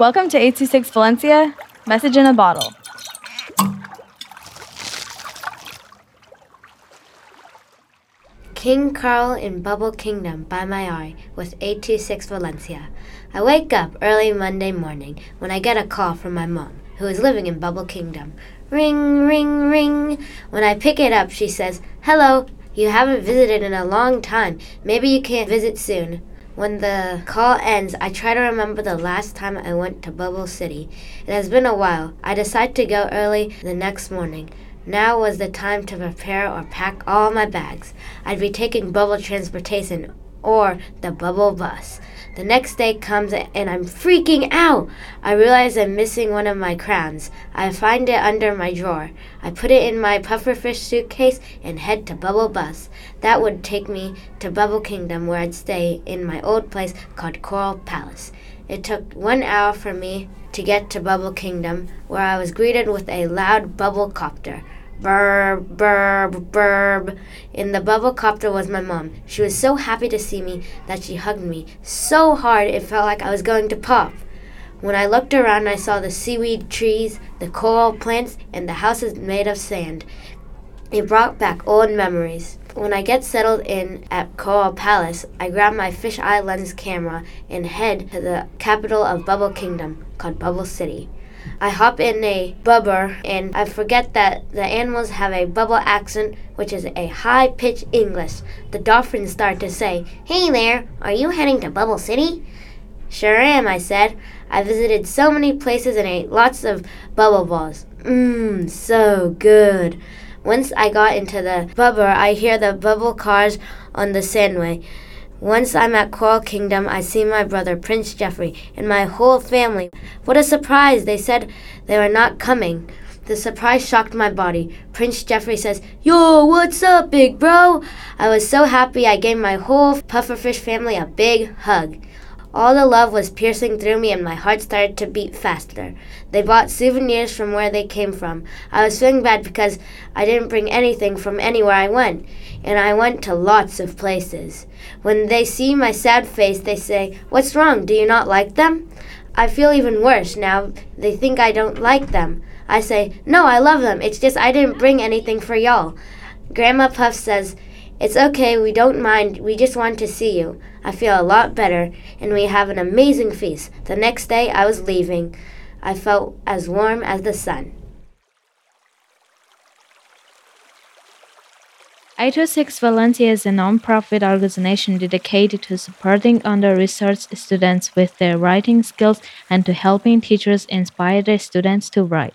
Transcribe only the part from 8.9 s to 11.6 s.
Carl in Bubble Kingdom by Mayari with